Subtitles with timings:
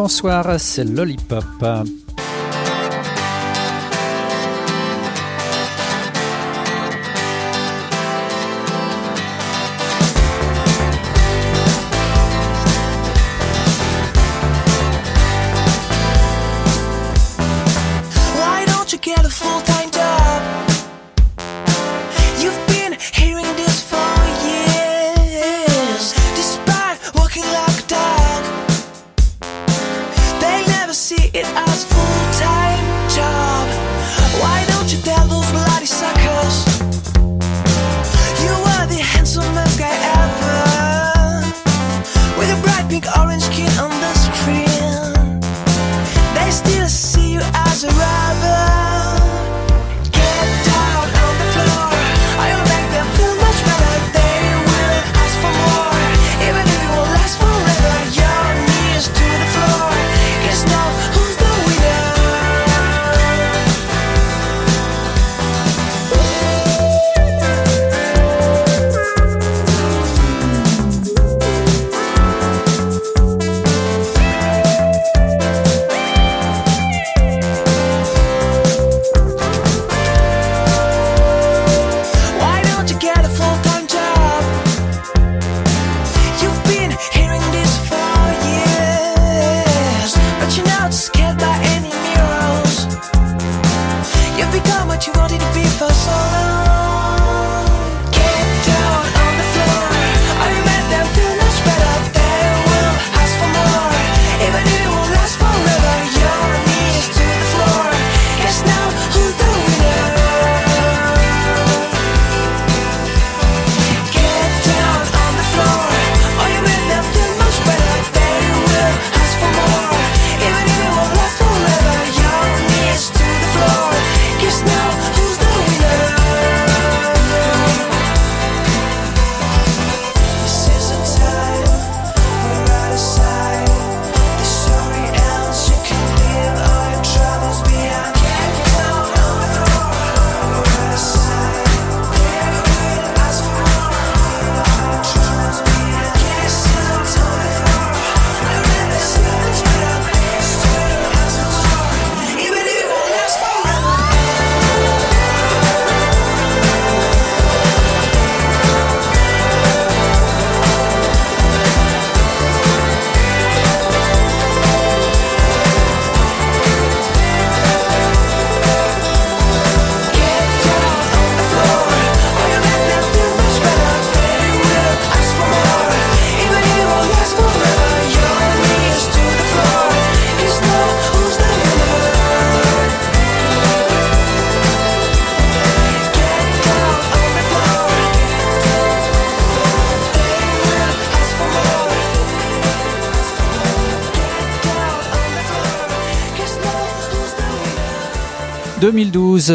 [0.00, 1.44] bonsoir, c'est Lollipop.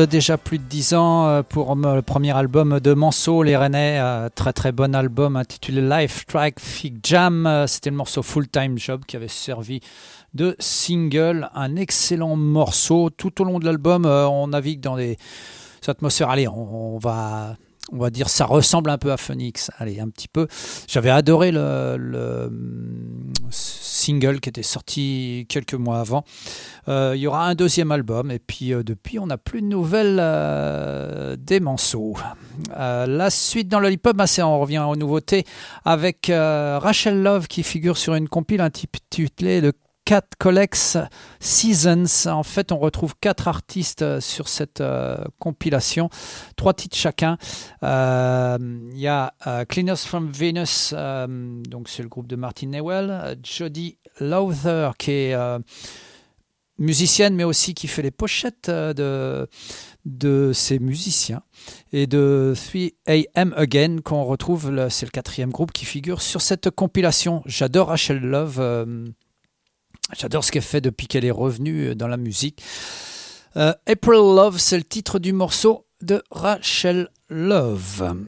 [0.06, 3.98] Déjà plus de 10 ans euh, pour le premier album de Manso, les Rennais.
[4.00, 7.48] Euh, très très bon album intitulé Life Track Fig Jam.
[7.48, 9.80] Euh, c'était le morceau Full Time Job qui avait servi
[10.36, 11.50] de single.
[11.56, 13.10] Un excellent morceau.
[13.10, 15.18] Tout au long de l'album, on navigue dans des
[15.88, 16.30] atmosphères.
[16.30, 17.56] Allez, on va
[17.92, 19.70] on va dire, ça ressemble un peu à Phoenix.
[19.78, 20.48] Allez, un petit peu.
[20.88, 22.50] J'avais adoré le,
[24.06, 26.24] single qui était sorti quelques mois avant.
[26.88, 29.68] Euh, il y aura un deuxième album et puis euh, depuis, on n'a plus de
[29.68, 32.16] nouvelles euh, des morceaux.
[32.76, 35.46] la suite dans le hip-hop, bah, on revient aux nouveautés
[35.84, 39.72] avec Rachel Love qui figure sur une compile intitulée Le
[40.06, 41.00] Cat Collects
[41.40, 42.28] Seasons.
[42.28, 46.10] En fait, on retrouve quatre artistes euh, sur cette euh, compilation,
[46.56, 47.38] trois titres chacun.
[47.82, 48.58] Euh,
[48.92, 49.34] il y a
[49.68, 55.36] Cleaners from Venus, donc c'est le groupe de Martin Newell, Jodie Lowther qui est
[56.78, 59.48] musicienne mais aussi qui fait les pochettes de,
[60.06, 61.42] de ces musiciens
[61.94, 67.42] et de 3AM Again qu'on retrouve, c'est le quatrième groupe qui figure sur cette compilation.
[67.46, 68.60] J'adore Rachel Love.
[70.18, 72.62] J'adore ce qu'elle fait depuis qu'elle est revenue euh, dans la musique.
[73.58, 78.26] Euh, April Love, c'est le titre du morceau de Rachel Love.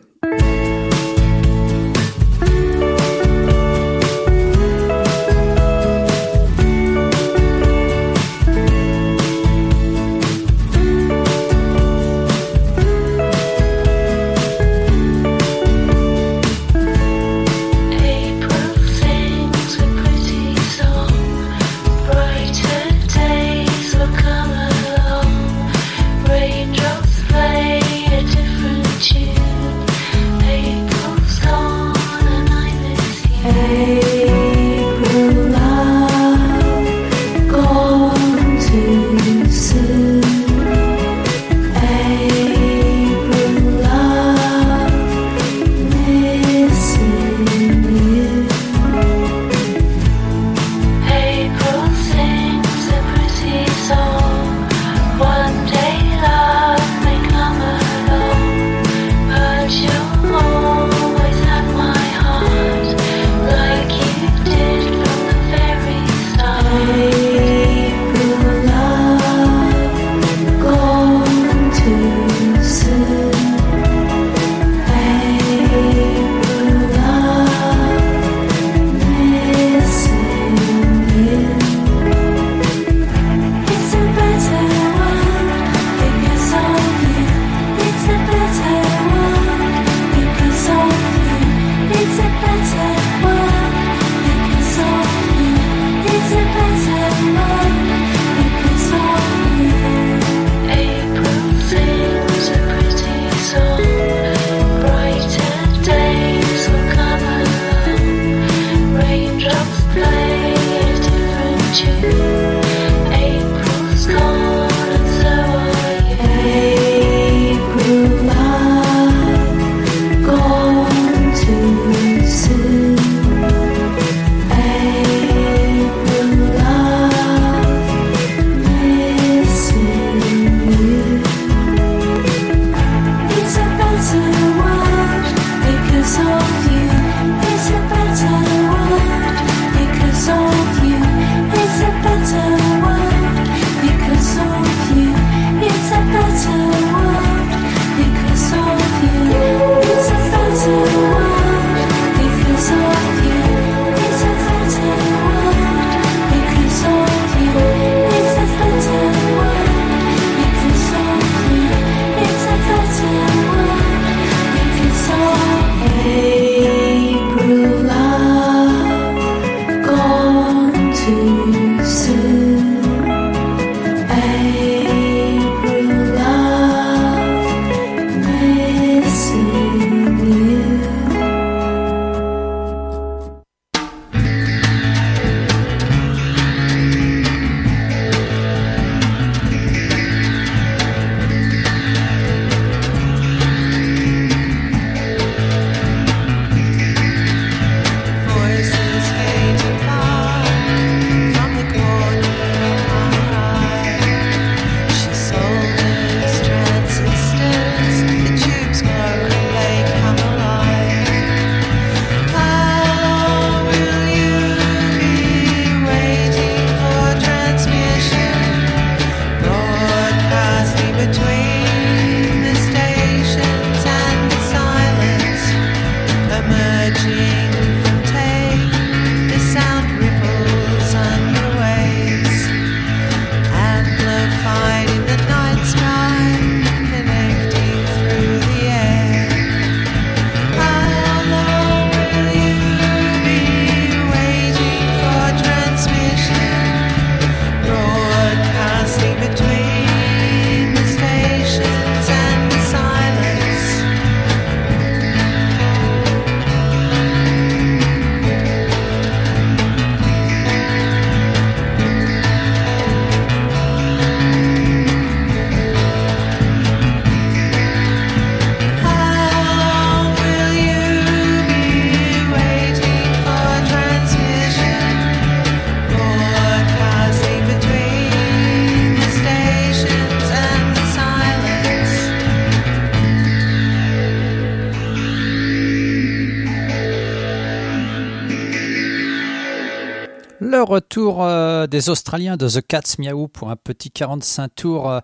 [290.97, 294.99] Retour euh, des Australiens de The Cats Miaou pour un petit 45 tours euh,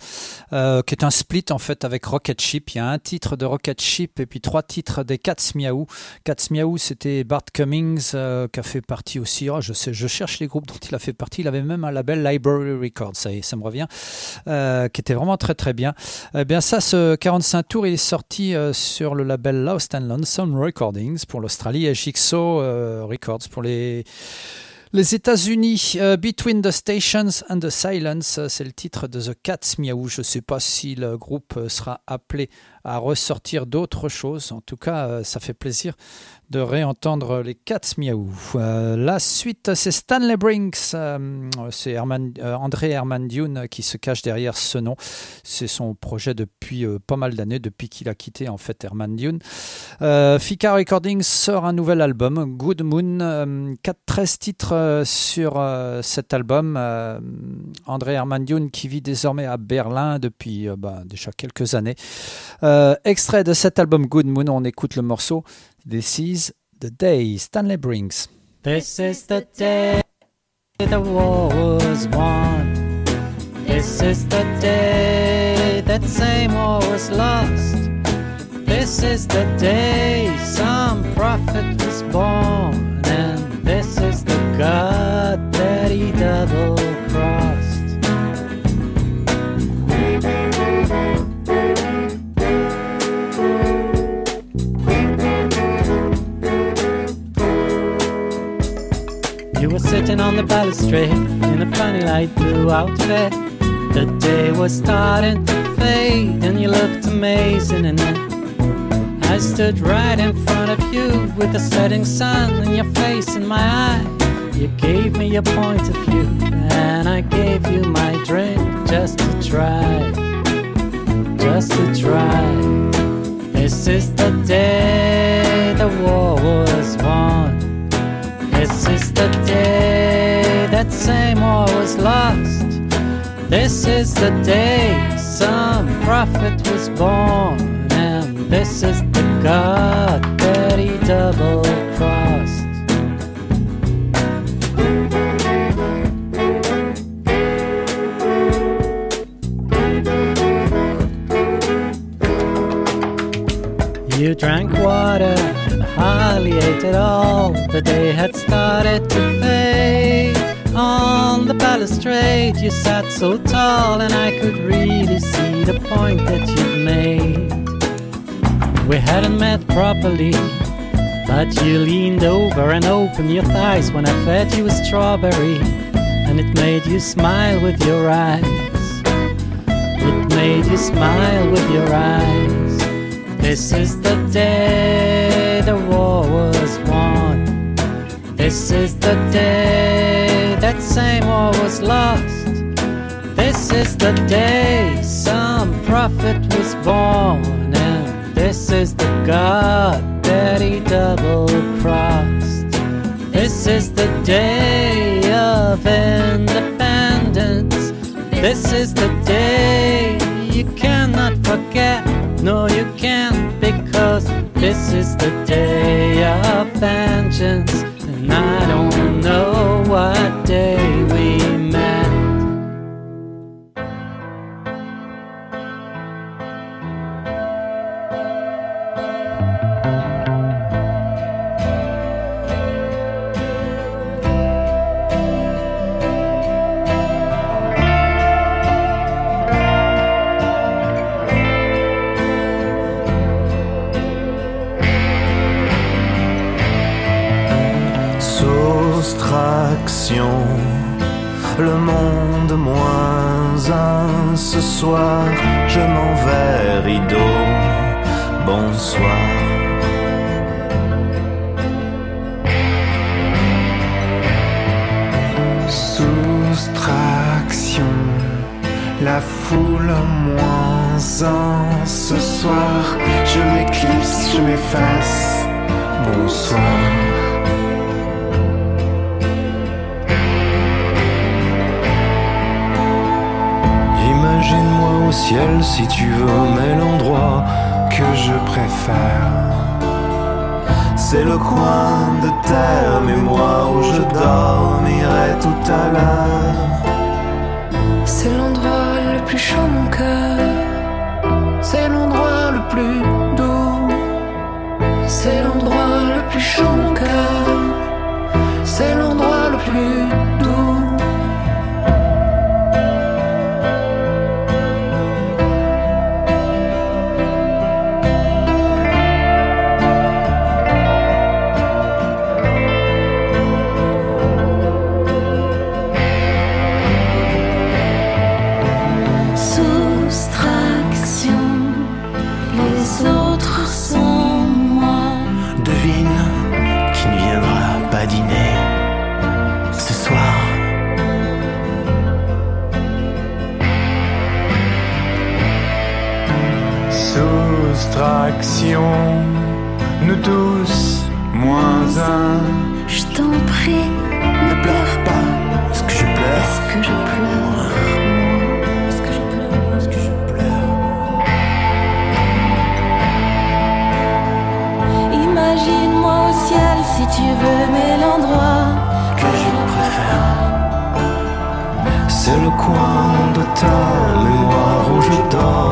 [0.51, 2.67] euh, qui est un split en fait avec Rocket Ship.
[2.71, 5.85] Il y a un titre de Rocket Ship et puis trois titres des Cats Miaou.
[6.23, 9.51] Cats Miaou, c'était Bart Cummings qui a fait partie aussi.
[9.51, 11.41] Oh, je cherche les groupes dont il a fait partie.
[11.41, 13.85] Il avait même un label Library Records, ça, ça me revient,
[14.45, 15.93] qui était vraiment très très bien.
[16.33, 20.59] Eh bien ça, ce 45 tours, il est sorti sur le label Lost and Lonesome
[20.59, 22.57] Recordings pour l'Australie et Jigsaw
[23.07, 24.05] Records pour les
[24.95, 29.35] Les États-Unis, euh, Between the Stations and the Silence, euh, c'est le titre de The
[29.41, 30.07] Cats Miaou.
[30.07, 32.51] Je ne sais pas si le groupe euh, sera appelé
[32.83, 34.51] à ressortir d'autres choses.
[34.51, 35.93] En tout cas, ça fait plaisir
[36.53, 38.29] de réentendre les Cats Miaou.
[38.55, 40.93] Euh, la suite, c'est Stanley Brinks.
[40.93, 44.95] Euh, c'est euh, André Herman Dune qui se cache derrière ce nom.
[45.43, 49.39] C'est son projet depuis pas mal d'années, depuis qu'il a quitté en fait Herman Dune.
[50.39, 53.75] Fika Recordings sort un nouvel album, Good Moon.
[53.81, 55.63] 4, 13 titres sur
[56.03, 56.77] cet album.
[57.87, 61.95] André Herman Dune qui vit désormais à Berlin depuis bah, déjà quelques années.
[63.03, 65.43] Extrait de cet album Good Moon, on écoute le morceau
[65.89, 68.27] This is the day Stanley brings.
[68.63, 70.01] This is the day
[70.77, 72.73] the war was won.
[73.65, 77.89] This is the day that same war was lost.
[78.65, 83.01] This is the day some prophet was born.
[83.05, 87.02] And this is the God that he double
[99.83, 103.31] sitting on the balustrade in a funny light blue outfit.
[103.93, 108.17] The day was starting to fade, and you looked amazing in it.
[109.25, 113.47] I stood right in front of you with the setting sun in your face and
[113.47, 114.05] my eye.
[114.55, 116.27] You gave me your point of view,
[116.71, 120.11] and I gave you my drink just to try,
[121.37, 122.43] just to try.
[123.51, 127.72] This is the day the war was won.
[128.83, 130.91] This is the day that
[131.39, 132.67] war was lost.
[133.49, 137.87] This is the day some prophet was born.
[137.93, 141.63] And this is the God that he double
[141.95, 142.67] crossed.
[154.19, 155.62] You drank water
[155.97, 157.53] ate at all.
[157.71, 160.37] The day had started to fade.
[160.75, 166.47] On the balustrade, you sat so tall, and I could really see the point that
[166.49, 167.51] you'd made.
[168.87, 170.33] We hadn't met properly,
[171.27, 175.57] but you leaned over and opened your thighs when I fed you a strawberry,
[176.27, 178.43] and it made you smile with your eyes.
[180.09, 182.77] It made you smile with your eyes.
[183.37, 187.75] This is the day the war was won.
[188.35, 192.45] This is the day that same war was lost.
[193.35, 197.73] This is the day some prophet was born.
[197.75, 201.47] And this is the God that he double
[201.81, 202.71] crossed.
[203.31, 207.91] This is the day of independence.
[208.31, 210.17] This is the day
[210.51, 212.05] you cannot forget.
[212.41, 213.82] No, you can't because
[214.63, 221.03] this is the day of vengeance, and I don't know what day
[254.83, 255.25] soir,
[255.73, 257.35] je m'en vais, rideau.
[258.45, 259.27] Bonsoir.
[265.95, 267.93] Soustraction,
[269.01, 269.95] la foule
[270.27, 271.85] moins un.
[271.85, 272.81] Ce soir,
[273.31, 275.45] je m'éclipse, je m'efface.
[276.05, 277.02] Bonsoir.
[285.13, 287.45] Ciel si tu veux, mais l'endroit
[287.91, 289.29] que je préfère,
[290.95, 291.93] c'est le coin
[292.23, 296.73] de terre, mais moi où je dormirai tout à l'heure.
[298.05, 300.39] C'est l'endroit le plus chaud, mon cœur.
[301.61, 302.99] C'est l'endroit le plus
[303.37, 303.89] doux.
[305.05, 307.42] C'est l'endroit le plus chaud, mon cœur.
[373.43, 375.62] De ta mémoire où je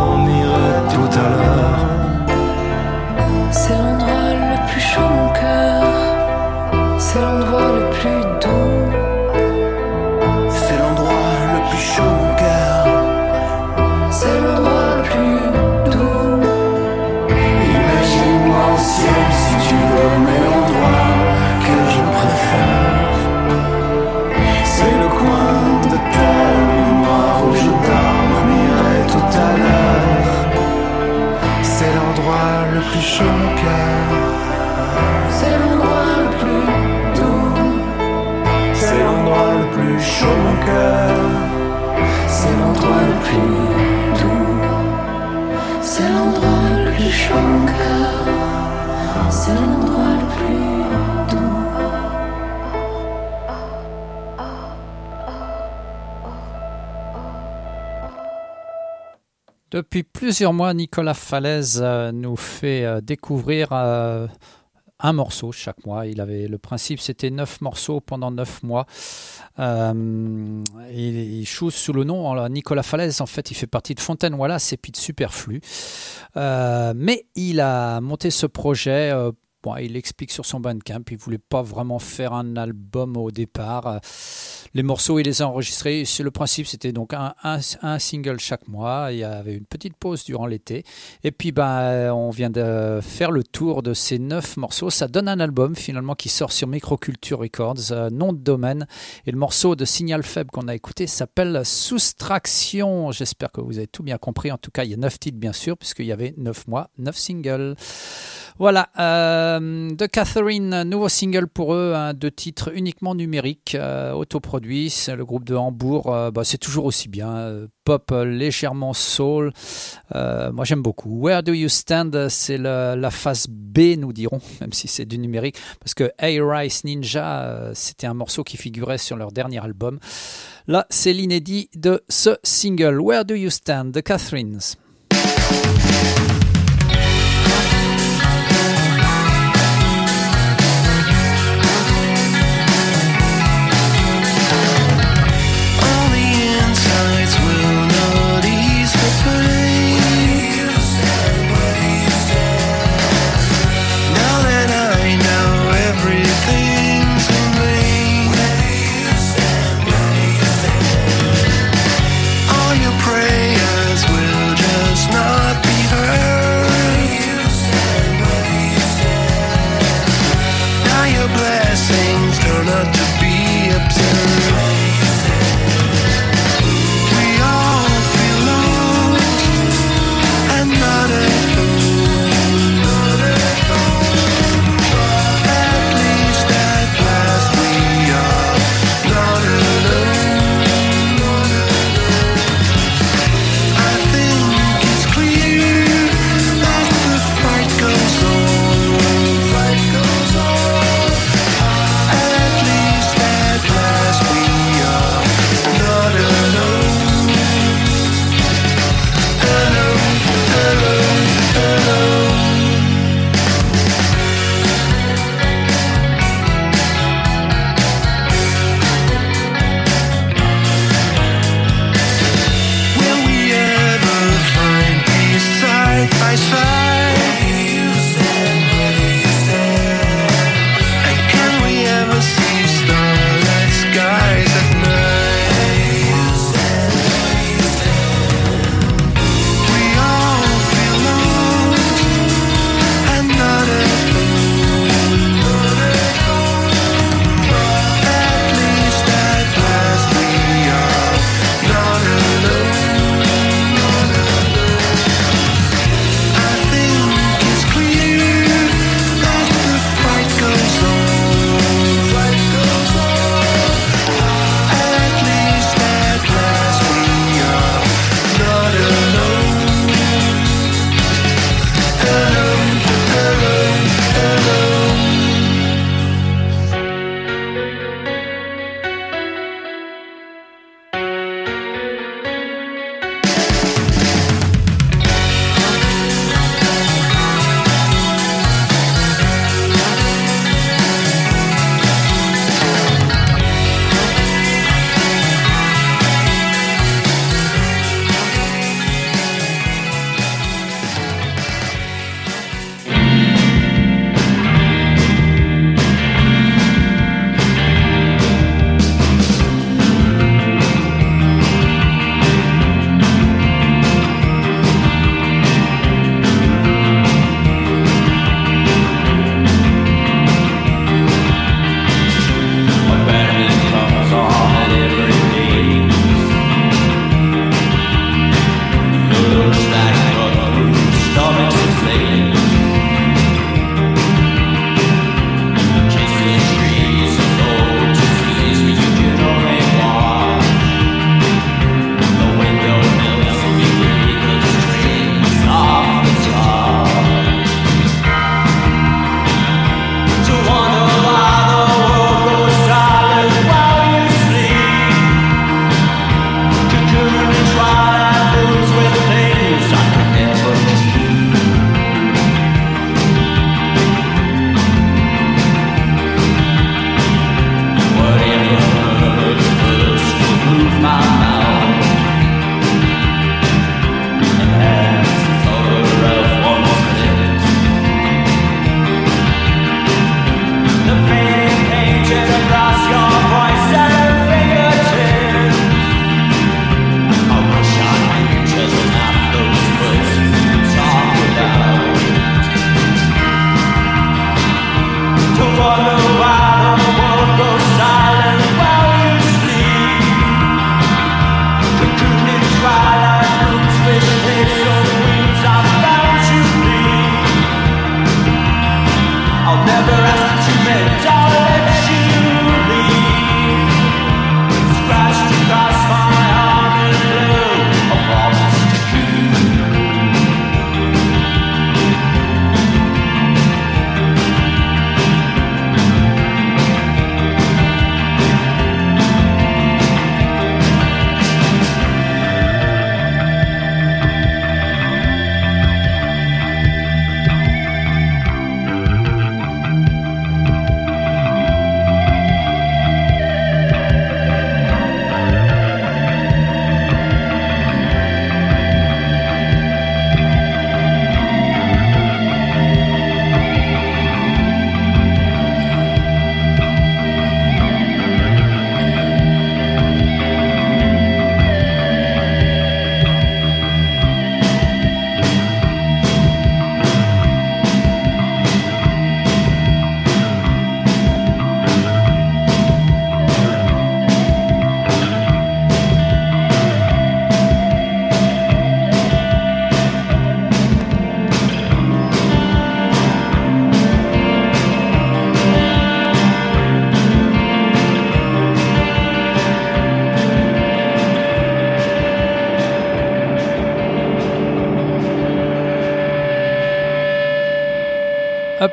[60.53, 64.27] mois, Nicolas Falaise euh, nous fait euh, découvrir euh,
[65.00, 66.05] un morceau chaque mois.
[66.07, 68.85] Il avait le principe, c'était neuf morceaux pendant neuf mois.
[69.59, 70.63] Il,
[70.94, 73.20] il sous le nom Nicolas Falaise.
[73.22, 75.61] En fait, il fait partie de Fontaine Wallace et puis de Superflu.
[76.35, 79.11] Mais il a monté ce projet.
[79.80, 84.00] Il explique sur son Bandcamp, il voulait pas vraiment faire un album au départ.
[84.74, 86.04] Les morceaux, il les a enregistrés.
[86.20, 89.10] Le principe, c'était donc un single chaque mois.
[89.12, 90.84] Il y avait une petite pause durant l'été.
[91.24, 94.90] Et puis, ben, on vient de faire le tour de ces neuf morceaux.
[94.90, 98.88] Ça donne un album finalement qui sort sur Microculture Records, euh, nom de domaine.
[99.26, 103.12] Et le morceau de Signal Faible qu'on a écouté s'appelle Soustraction.
[103.12, 104.52] J'espère que vous avez tout bien compris.
[104.52, 106.90] En tout cas, il y a neuf titres, bien sûr, puisqu'il y avait neuf mois,
[106.98, 107.76] neuf singles.
[108.59, 114.94] Voilà, euh, de Catherine, nouveau single pour eux, hein, deux titres uniquement numériques, euh, autoproduits.
[115.07, 117.29] Le groupe de Hambourg, euh, bah, c'est toujours aussi bien.
[117.37, 119.51] euh, pop légèrement soul.
[120.14, 121.20] Moi j'aime beaucoup.
[121.20, 125.55] Where Do You Stand C'est la phase B, nous dirons, même si c'est du numérique.
[125.79, 130.00] Parce que A-Rice Ninja, euh, c'était un morceau qui figurait sur leur dernier album.
[130.68, 133.00] Là, c'est l'inédit de ce single.
[133.01, 134.59] Where Do You Stand de Catherine.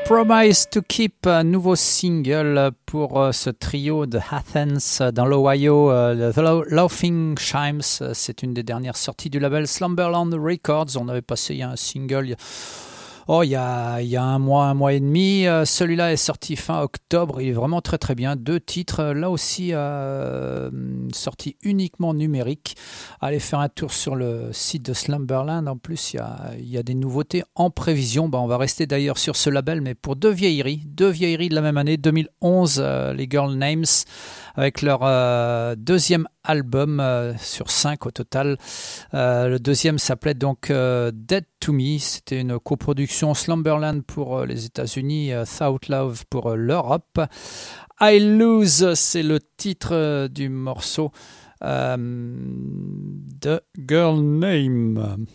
[0.08, 6.32] Promise to Keep, un nouveau single pour euh, ce trio de Athens dans l'Ohio, euh,
[6.32, 7.82] The Laughing Chimes.
[8.14, 10.96] C'est une des dernières sorties du label Slumberland Records.
[10.98, 12.36] On avait passé un single
[13.30, 15.46] Oh, il y a, il y a un mois, un mois et demi.
[15.46, 17.42] Euh, celui-là est sorti fin octobre.
[17.42, 18.36] Il est vraiment très très bien.
[18.36, 20.70] Deux titres, là aussi euh,
[21.12, 22.74] sorti uniquement numérique.
[23.20, 25.68] Allez faire un tour sur le site de Slumberland.
[25.68, 28.30] En plus, il y a, des nouveautés en prévision.
[28.30, 30.80] Bah, on va rester d'ailleurs sur ce label, mais pour deux vieilleries.
[30.86, 33.84] Deux vieilleries de la même année, 2011, euh, les Girl Names
[34.58, 38.56] avec leur euh, deuxième album euh, sur cinq au total.
[39.14, 41.98] Euh, le deuxième s'appelait donc Dead to Me.
[41.98, 47.20] C'était une coproduction Slumberland pour les États-Unis, Thought Love pour l'Europe.
[48.00, 51.12] I Lose, c'est le titre du morceau
[51.61, 55.26] de Girl Name.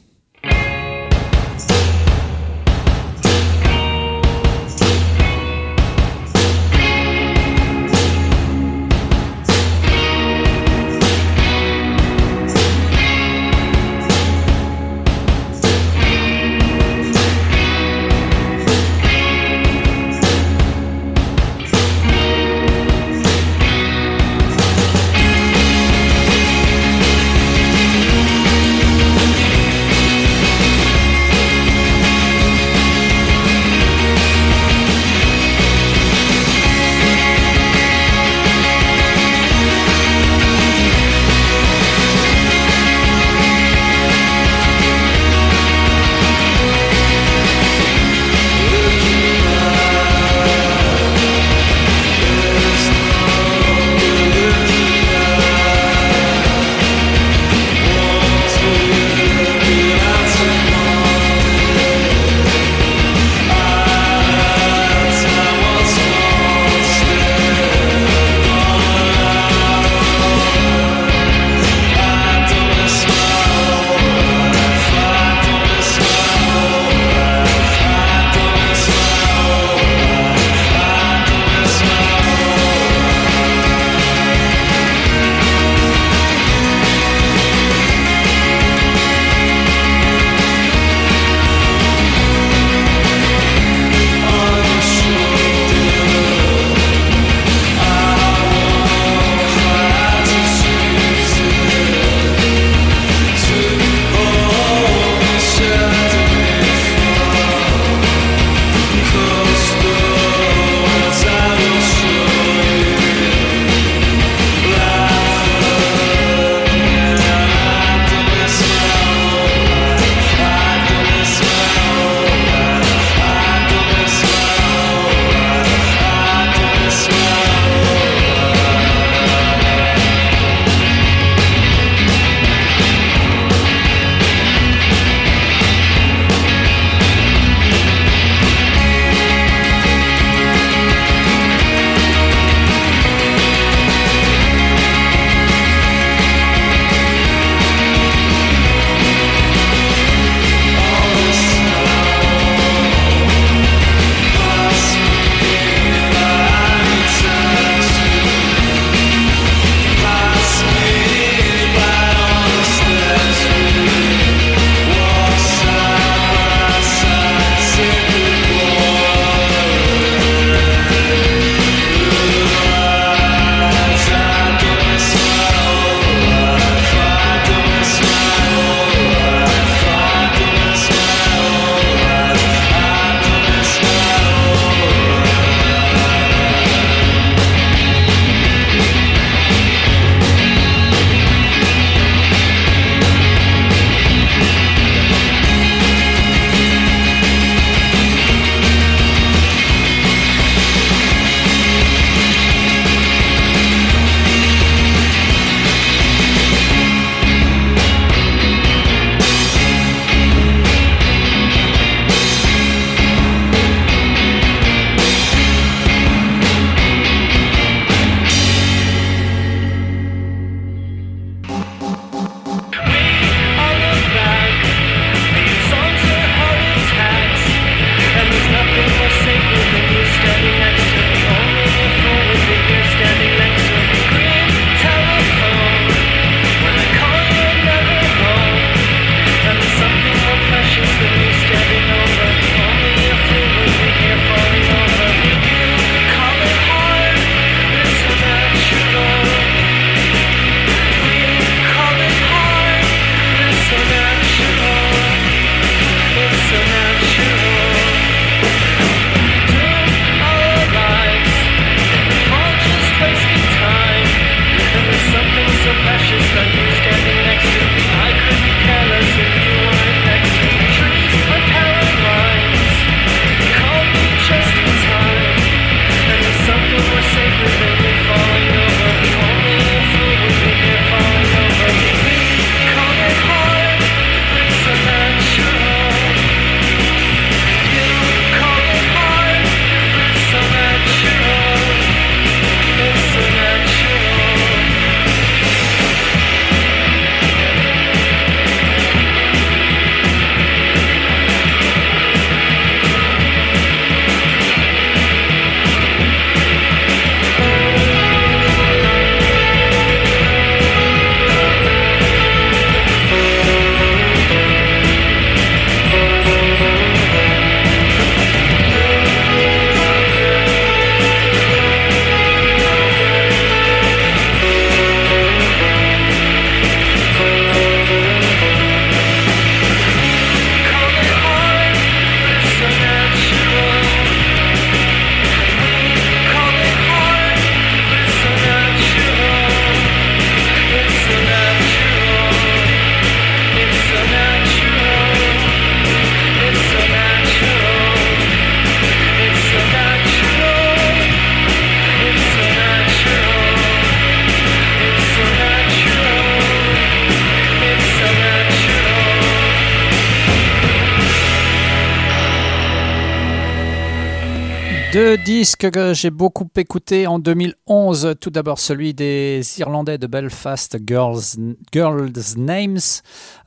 [365.04, 368.16] Deux disques que j'ai beaucoup écoutés en 2011.
[368.22, 371.36] Tout d'abord celui des Irlandais de Belfast, Girls,
[371.74, 372.80] Girls Names.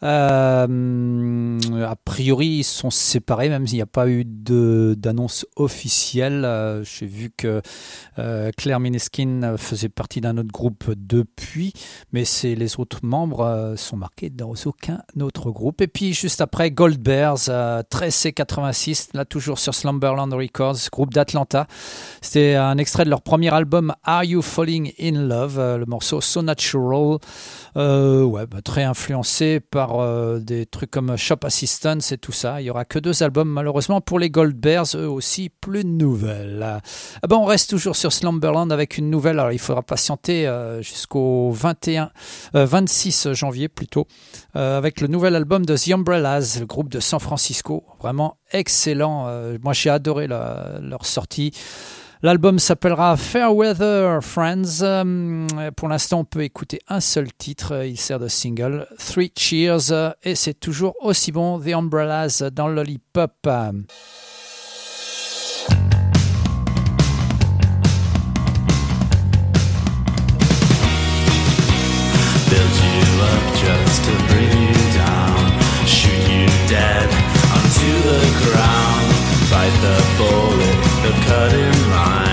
[0.03, 6.45] Euh, a priori, ils sont séparés, même s'il n'y a pas eu d'annonce officielle.
[6.45, 7.63] Euh, j'ai vu que
[8.19, 11.73] euh, Claire Mineskin faisait partie d'un autre groupe depuis,
[12.13, 15.81] mais les autres membres sont marqués dans aucun autre groupe.
[15.81, 21.46] Et puis juste après, Gold Bears, 13C86, là toujours sur Slumberland Records, groupe d'Atlanta
[22.21, 26.21] c'était un extrait de leur premier album Are You Falling in Love, euh, le morceau
[26.21, 27.19] So Natural.
[27.77, 32.61] Euh, bah, très influencé par euh, des trucs comme Shop Assistance et tout ça.
[32.61, 35.89] Il y aura que deux albums malheureusement pour les Gold Bears, eux aussi plus de
[35.89, 36.63] nouvelles.
[36.63, 39.39] Ah ben, on reste toujours sur Slumberland avec une nouvelle.
[39.39, 42.11] Alors il faudra patienter jusqu'au 21,
[42.55, 44.07] 26 janvier plutôt,
[44.55, 47.85] avec le nouvel album de The Umbrellas, le groupe de San Francisco.
[48.01, 49.29] Vraiment excellent.
[49.63, 51.36] moi j'ai adoré leur sortie.
[52.23, 54.83] L'album s'appellera Fairweather Friends.
[54.83, 55.47] Euh,
[55.77, 57.85] pour l'instant, on peut écouter un seul titre.
[57.85, 60.15] Il sert de single, Three Cheers.
[60.23, 63.49] Et c'est toujours aussi bon, The Umbrellas dans Lollipop.
[73.57, 74.07] Just
[76.69, 77.09] dead
[77.55, 78.96] onto the ground,
[79.57, 82.26] bite the bullet, the cutting line,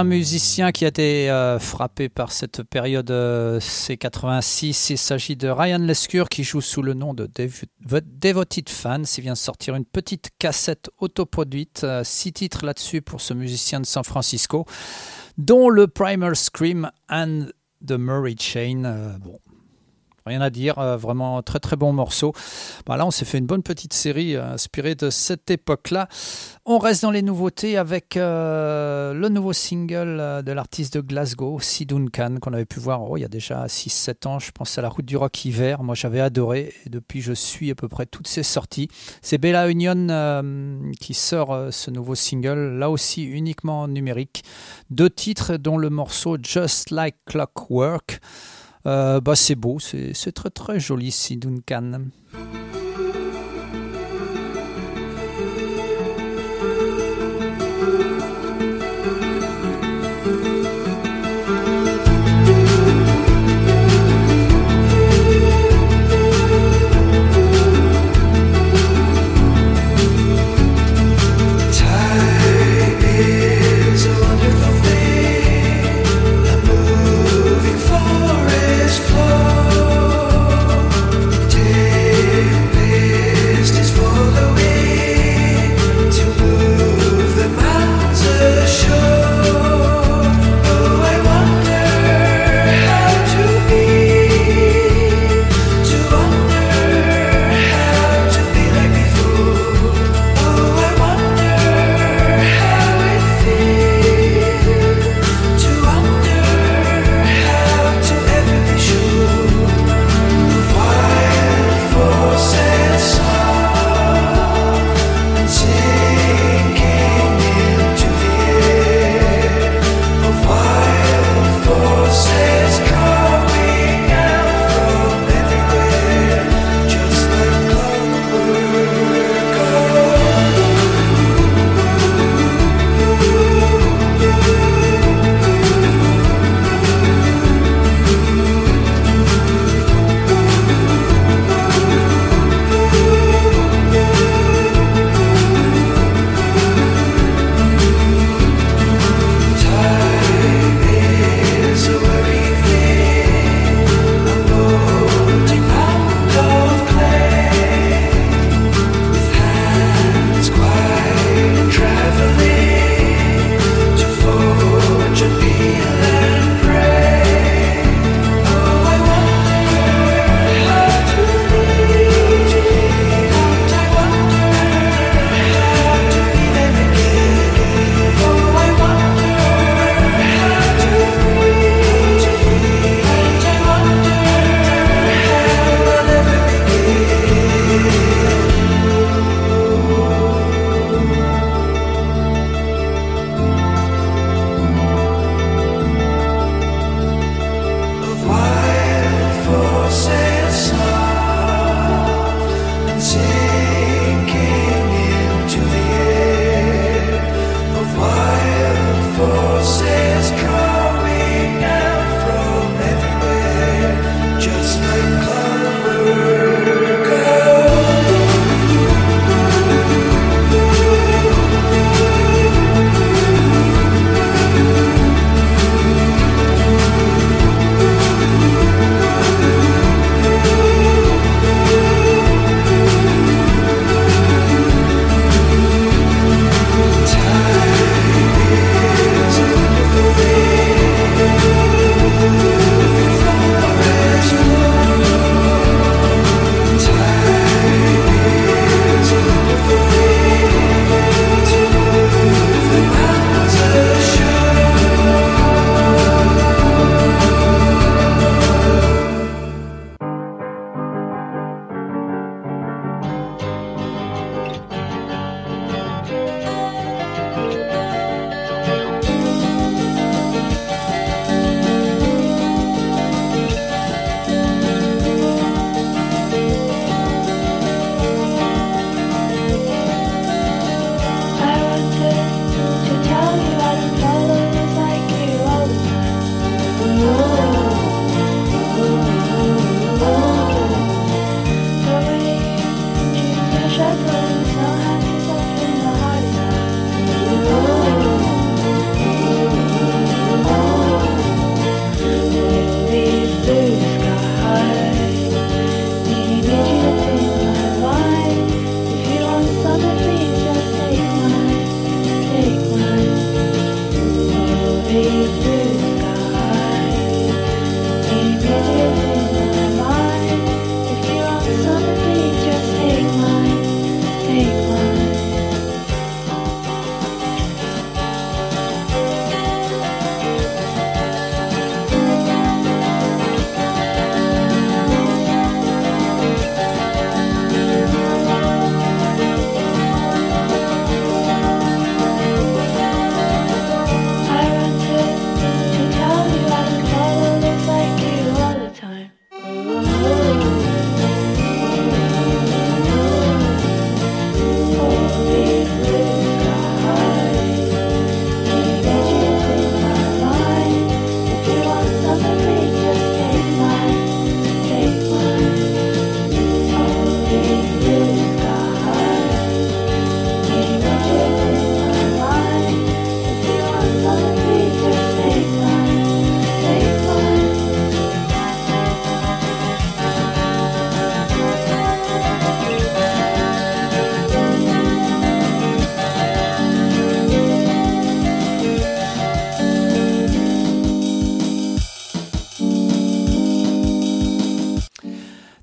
[0.00, 4.92] un musicien qui a été euh, frappé par cette période euh, C86.
[4.92, 9.02] Il s'agit de Ryan Lescure qui joue sous le nom de Dev- Devoted Fans.
[9.18, 13.78] Il vient de sortir une petite cassette autoproduite, euh, six titres là-dessus pour ce musicien
[13.78, 14.64] de San Francisco,
[15.36, 17.48] dont le Primer Scream and
[17.86, 19.18] the Murray Chain.
[19.22, 19.38] Bon,
[20.26, 22.34] Rien à dire, euh, vraiment très très bon morceau.
[22.86, 26.08] Bah là, on s'est fait une bonne petite série euh, inspirée de cette époque-là.
[26.66, 31.86] On reste dans les nouveautés avec euh, le nouveau single de l'artiste de Glasgow, Si
[31.86, 34.38] Duncan, qu'on avait pu voir oh, il y a déjà 6-7 ans.
[34.38, 35.82] Je pense à la route du rock hiver.
[35.82, 36.74] Moi, j'avais adoré.
[36.84, 38.88] Et depuis, je suis à peu près toutes ses sorties.
[39.22, 40.06] C'est Bella Union
[41.00, 44.44] qui sort ce nouveau single, là aussi uniquement en numérique.
[44.90, 48.20] Deux titres, dont le morceau Just Like Clockwork.
[48.86, 51.38] Euh, bah, c'est beau, c'est très très joli, Si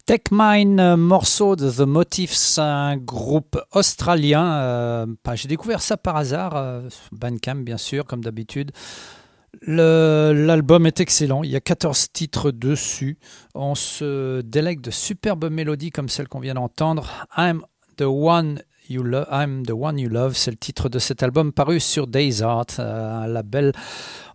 [0.08, 4.54] Tech Mine, euh, morceau de The Motifs, un groupe australien.
[4.54, 8.72] euh, bah, J'ai découvert ça par hasard, euh, Bandcamp bien sûr, comme d'habitude.
[9.64, 13.18] L'album est excellent, il y a 14 titres dessus.
[13.54, 17.28] On se délègue de superbes mélodies comme celle qu'on vient d'entendre.
[17.36, 17.64] I'm
[17.98, 21.52] the one you love, I'm the one you love, c'est le titre de cet album
[21.52, 23.72] paru sur Days Art, euh, un label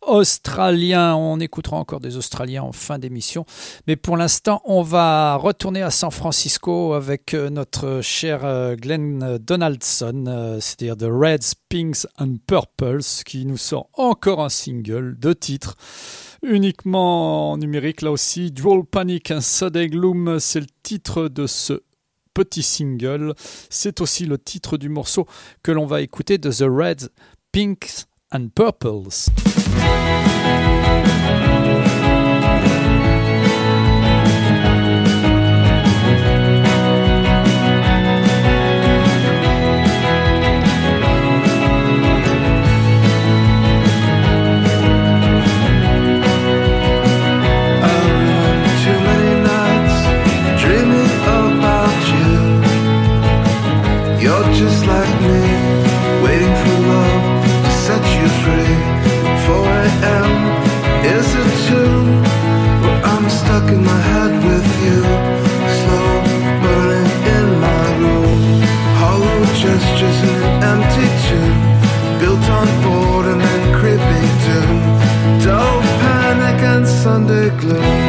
[0.03, 1.15] australien.
[1.15, 3.45] On écoutera encore des Australiens en fin d'émission.
[3.87, 9.39] Mais pour l'instant, on va retourner à San Francisco avec euh, notre cher euh, Glenn
[9.39, 15.77] Donaldson, c'est-à-dire The Reds, Pinks and Purples, qui nous sort encore un single, deux titres,
[16.43, 18.51] uniquement en numérique là aussi.
[18.51, 21.83] Dual Panic and Sudden Gloom, c'est le titre de ce
[22.35, 23.35] petit single.
[23.71, 25.27] C'est aussi le titre du morceau
[25.63, 27.09] que l'on va écouter de The Reds,
[27.53, 29.31] Pinks and Purples.
[77.63, 78.02] glow.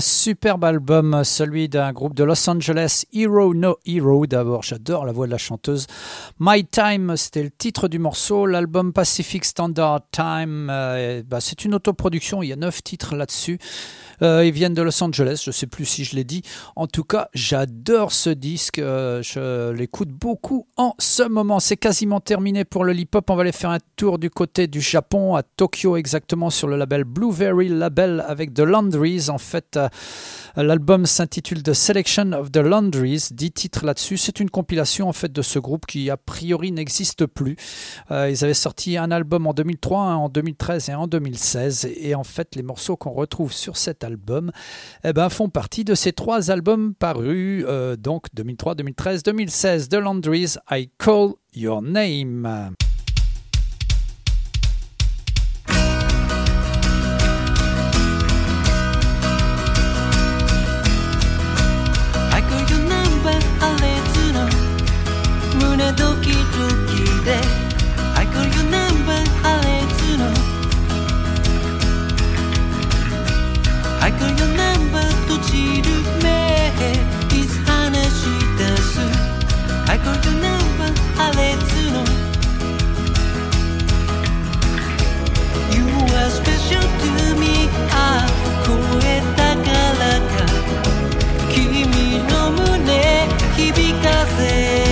[0.00, 4.26] Un superbe album, celui d'un groupe de Los Angeles, Hero No Hero.
[4.26, 5.86] D'abord, j'adore la voix de la chanteuse.
[6.38, 8.46] My Time, c'était le titre du morceau.
[8.46, 12.42] L'album Pacific Standard Time, euh, bah, c'est une autoproduction.
[12.42, 13.58] Il y a neuf titres là-dessus.
[14.22, 16.42] Euh, ils viennent de Los Angeles, je ne sais plus si je l'ai dit.
[16.76, 18.78] En tout cas, j'adore ce disque.
[18.78, 21.60] euh, je l'écoute beaucoup en ce moment.
[21.60, 23.28] C'est quasiment terminé pour le hip-hop.
[23.28, 26.76] On va aller faire un tour du côté du Japon, à Tokyo exactement, sur le
[26.76, 29.28] label Blueberry Label avec The Laundries.
[29.28, 29.78] En fait,
[30.56, 33.28] l'album s'intitule The Selection of the Laundries.
[33.32, 34.16] Dix titres là-dessus.
[34.16, 37.56] C'est une compilation en fait de ce groupe qui a priori n'existe plus.
[38.10, 41.88] Euh, ils avaient sorti un album en 2003, un en 2013 et en 2016.
[42.00, 44.50] Et en fait, les morceaux qu'on retrouve sur cet album
[45.04, 49.88] eh ben, font partie de ces trois albums parus, euh, donc 2003, 2013, 2016.
[49.88, 52.70] The Laundries, I Call Your Name.
[65.90, 66.36] 胸ドキド
[66.86, 67.34] キで
[68.14, 70.26] I call your number 破裂の
[74.00, 75.90] I call your number 閉じる
[76.22, 76.70] 目
[77.34, 79.00] いつ話し出す
[79.90, 81.38] I call your number 破裂
[81.90, 82.04] の
[85.74, 85.82] You
[86.14, 88.28] are special to me あ
[88.64, 88.70] 声
[89.36, 89.42] 高
[89.98, 90.46] らか
[91.52, 91.82] 君
[92.28, 93.26] の胸
[93.56, 94.89] 響かせ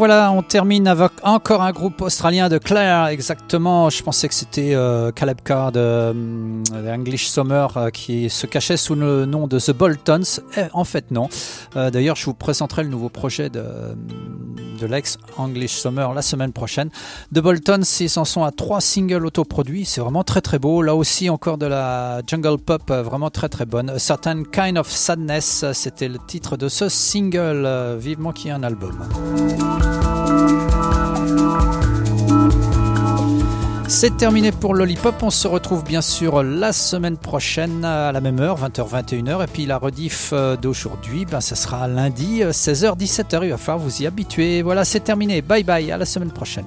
[0.00, 3.88] voilà, termine avec encore un groupe australien de Claire, exactement.
[3.88, 8.76] Je pensais que c'était euh, Caleb Carr de euh, English Summer euh, qui se cachait
[8.76, 10.40] sous le nom de The Boltons.
[10.56, 11.28] Eh, en fait, non.
[11.76, 13.62] Euh, D'ailleurs, je vous présenterai le nouveau projet de,
[14.80, 16.90] de l'ex English Summer la semaine prochaine.
[17.32, 19.84] The Boltons, ils en sont à trois singles autoproduits.
[19.84, 20.82] C'est vraiment très très beau.
[20.82, 23.90] Là aussi, encore de la jungle pop euh, vraiment très très bonne.
[23.90, 27.62] A Certain Kind of Sadness, euh, c'était le titre de ce single.
[27.66, 28.98] Euh, Vivement qu'il y ait un album.
[33.90, 35.20] C'est terminé pour Lollipop.
[35.20, 39.42] On se retrouve bien sûr la semaine prochaine à la même heure, 20h-21h.
[39.42, 43.40] Et puis la rediff euh, d'aujourd'hui, ben, ce sera lundi, 16h-17h.
[43.42, 44.62] Il va falloir vous y habituer.
[44.62, 45.42] Voilà, c'est terminé.
[45.42, 46.66] Bye bye, à la semaine prochaine.